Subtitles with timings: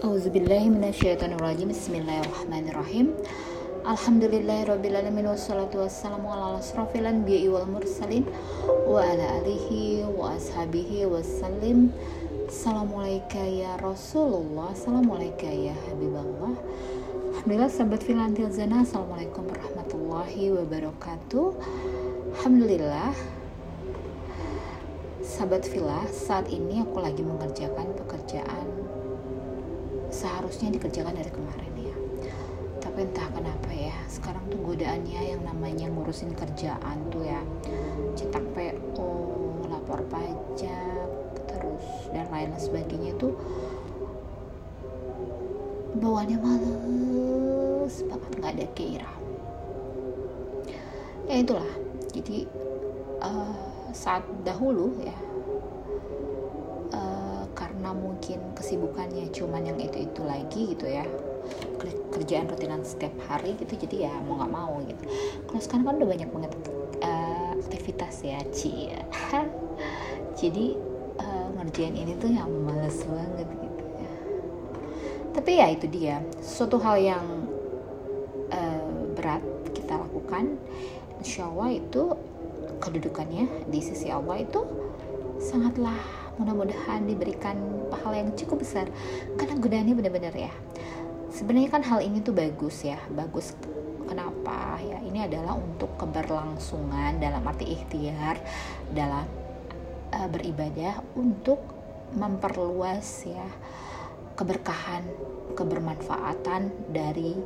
[0.00, 3.12] Auzubillahiminasyaitonirrajim Bismillahirrahmanirrahim.
[3.84, 8.24] Alhamdulillahirrabbilalamin Wassalatu wassalamu ala asrafil anbiya'i wal mursalin
[8.88, 11.92] Wa ala alihi wa ashabihi wassalim.
[12.48, 16.56] Assalamualaikum ya Rasulullah Assalamualaikum ya Habiballah
[17.36, 21.46] Alhamdulillah sahabat filantil zana Assalamualaikum warahmatullahi wabarakatuh.
[22.40, 23.12] Alhamdulillah
[25.20, 28.64] Sahabat filah, saat ini aku lagi mengerjakan pekerjaan
[30.20, 31.96] seharusnya dikerjakan dari kemarin ya.
[32.84, 37.40] Tapi entah kenapa ya sekarang tuh godaannya yang namanya ngurusin kerjaan tuh ya.
[38.12, 39.08] Cetak PO
[39.72, 41.08] lapor pajak
[41.48, 43.32] terus dan lain sebagainya tuh
[45.96, 49.12] bawaannya males banget nggak ada kira
[51.30, 51.70] ya itulah.
[52.10, 52.42] Jadi
[53.22, 53.54] uh,
[53.94, 55.14] saat dahulu ya
[57.80, 61.00] karena mungkin kesibukannya cuman yang itu itu lagi gitu ya.
[62.12, 65.00] Kerjaan rutinan setiap hari gitu jadi ya mau nggak mau gitu.
[65.48, 66.52] Kalau sekarang kan udah banyak banget
[67.00, 68.92] uh, aktivitas ya Ci.
[70.44, 70.76] Jadi
[71.24, 74.12] uh, ngerjain ini tuh yang males banget gitu ya.
[75.40, 76.20] Tapi ya itu dia.
[76.44, 77.24] Suatu hal yang
[78.52, 79.40] uh, berat
[79.72, 80.60] kita lakukan
[81.16, 82.12] insya Allah itu
[82.76, 84.68] kedudukannya di sisi Allah itu
[85.40, 87.56] sangatlah mudah-mudahan diberikan
[87.92, 88.88] pahala yang cukup besar.
[89.36, 90.52] Karena godaannya benar-benar ya.
[91.30, 92.96] Sebenarnya kan hal ini tuh bagus ya.
[93.12, 93.52] Bagus.
[94.08, 94.80] Kenapa?
[94.82, 98.42] Ya ini adalah untuk keberlangsungan dalam arti ikhtiar
[98.90, 99.22] dalam
[100.10, 101.62] uh, beribadah untuk
[102.10, 103.46] memperluas ya
[104.34, 105.06] keberkahan
[105.54, 107.36] kebermanfaatan dari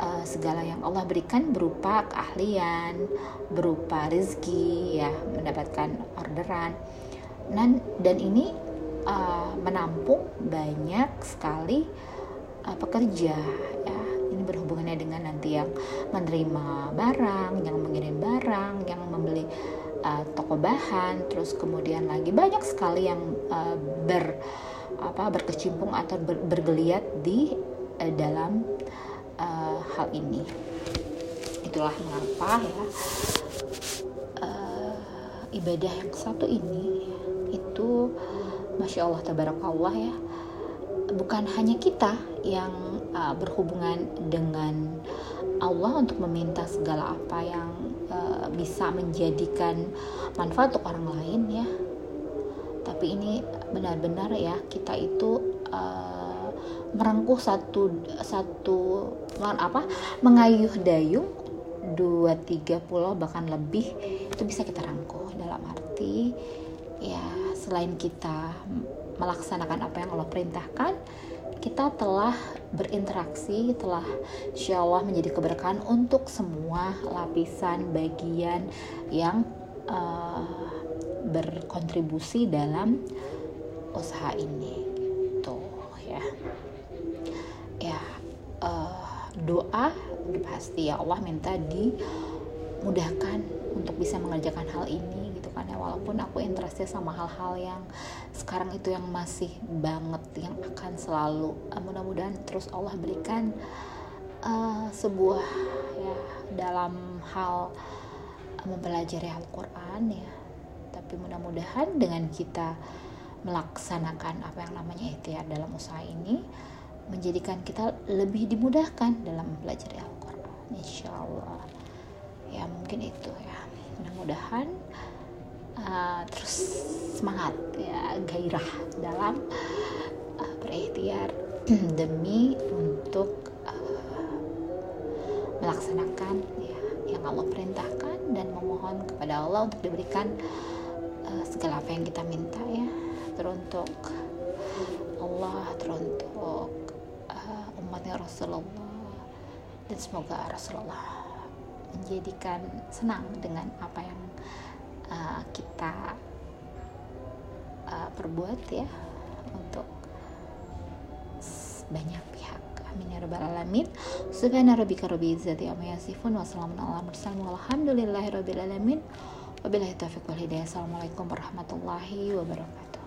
[0.00, 3.08] uh, segala yang Allah berikan berupa keahlian,
[3.52, 6.72] berupa rezeki, ya mendapatkan orderan,
[7.48, 8.52] dan dan ini
[9.08, 11.88] uh, menampung banyak sekali
[12.68, 13.36] uh, pekerja
[13.86, 14.00] ya.
[14.30, 15.68] Ini berhubungannya dengan nanti yang
[16.14, 19.42] menerima barang yang mengirim barang yang membeli
[20.06, 23.20] uh, toko bahan terus kemudian lagi banyak sekali yang
[23.50, 23.74] uh,
[24.06, 24.38] ber
[25.00, 27.56] apa berkecimpung atau ber, bergeliat di
[27.98, 28.62] uh, dalam
[29.40, 30.46] uh, hal ini.
[31.66, 32.84] Itulah mengapa ya
[35.50, 37.06] ibadah yang satu ini
[37.50, 38.14] itu
[38.78, 40.14] masya Allah tabarakallah ya
[41.10, 42.14] bukan hanya kita
[42.46, 45.02] yang uh, berhubungan dengan
[45.60, 47.70] Allah untuk meminta segala apa yang
[48.08, 49.90] uh, bisa menjadikan
[50.38, 51.66] manfaat untuk orang lain ya
[52.86, 53.44] tapi ini
[53.74, 56.48] benar-benar ya kita itu uh,
[56.96, 59.86] merengkuh satu satu apa
[60.24, 61.28] mengayuh dayung
[61.94, 63.84] dua tiga pulau bahkan lebih
[64.30, 65.19] itu bisa kita rangkuh
[66.00, 66.32] dalam arti
[67.00, 67.24] ya
[67.56, 68.56] selain kita
[69.20, 70.92] melaksanakan apa yang Allah perintahkan
[71.60, 72.32] kita telah
[72.72, 74.04] berinteraksi telah
[74.56, 78.64] insya Allah menjadi keberkahan untuk semua lapisan bagian
[79.12, 79.44] yang
[79.84, 80.72] uh,
[81.28, 83.04] berkontribusi dalam
[83.92, 84.88] usaha ini.
[85.36, 85.56] Gitu
[86.08, 86.22] ya.
[87.92, 88.00] Ya
[88.64, 89.92] uh, doa
[90.48, 93.44] pasti ya Allah minta dimudahkan
[93.76, 95.19] untuk bisa mengerjakan hal ini
[95.54, 97.82] ya walaupun aku interestnya sama hal-hal yang
[98.34, 103.54] sekarang itu yang masih banget yang akan selalu uh, mudah-mudahan terus Allah berikan
[104.42, 105.44] uh, sebuah
[106.00, 106.16] ya
[106.58, 108.00] dalam hal uh,
[108.68, 110.30] mempelajari Al-Quran ya.
[110.90, 112.76] Tapi mudah-mudahan dengan kita
[113.46, 116.44] melaksanakan apa yang namanya ikhtiar dalam usaha ini
[117.08, 121.64] menjadikan kita lebih dimudahkan dalam mempelajari Al-Quran insya Allah.
[122.50, 123.58] Ya mungkin itu ya.
[124.00, 124.68] Mudah-mudahan
[125.86, 126.54] uh, terus
[127.16, 128.68] semangat ya gairah
[129.00, 129.40] dalam
[130.40, 131.32] uh, berikhtiar
[132.00, 134.34] demi untuk uh,
[135.60, 136.80] melaksanakan ya
[137.10, 140.26] yang Allah perintahkan dan memohon kepada Allah untuk diberikan
[141.26, 142.88] uh, segala apa yang kita minta ya.
[143.36, 143.92] Teruntuk
[145.20, 146.70] Allah teruntuk
[147.28, 148.64] uh, umatnya Rasulullah.
[149.90, 151.26] Dan semoga Rasulullah
[151.90, 152.62] menjadikan
[152.94, 154.20] senang dengan apa yang
[155.10, 156.14] uh, kita
[157.90, 158.88] uh, perbuat ya
[159.52, 159.86] untuk
[161.90, 162.62] banyak pihak.
[162.90, 163.86] Amin ya rabbal alamin.
[164.30, 168.98] Subhana rabbika rabbil izzati amma yasifun wa salamun ala mursalin walhamdulillahi rabbil alamin.
[169.66, 170.64] Wabillahi taufiq wal hidayah.
[170.66, 172.99] Assalamualaikum warahmatullahi wabarakatuh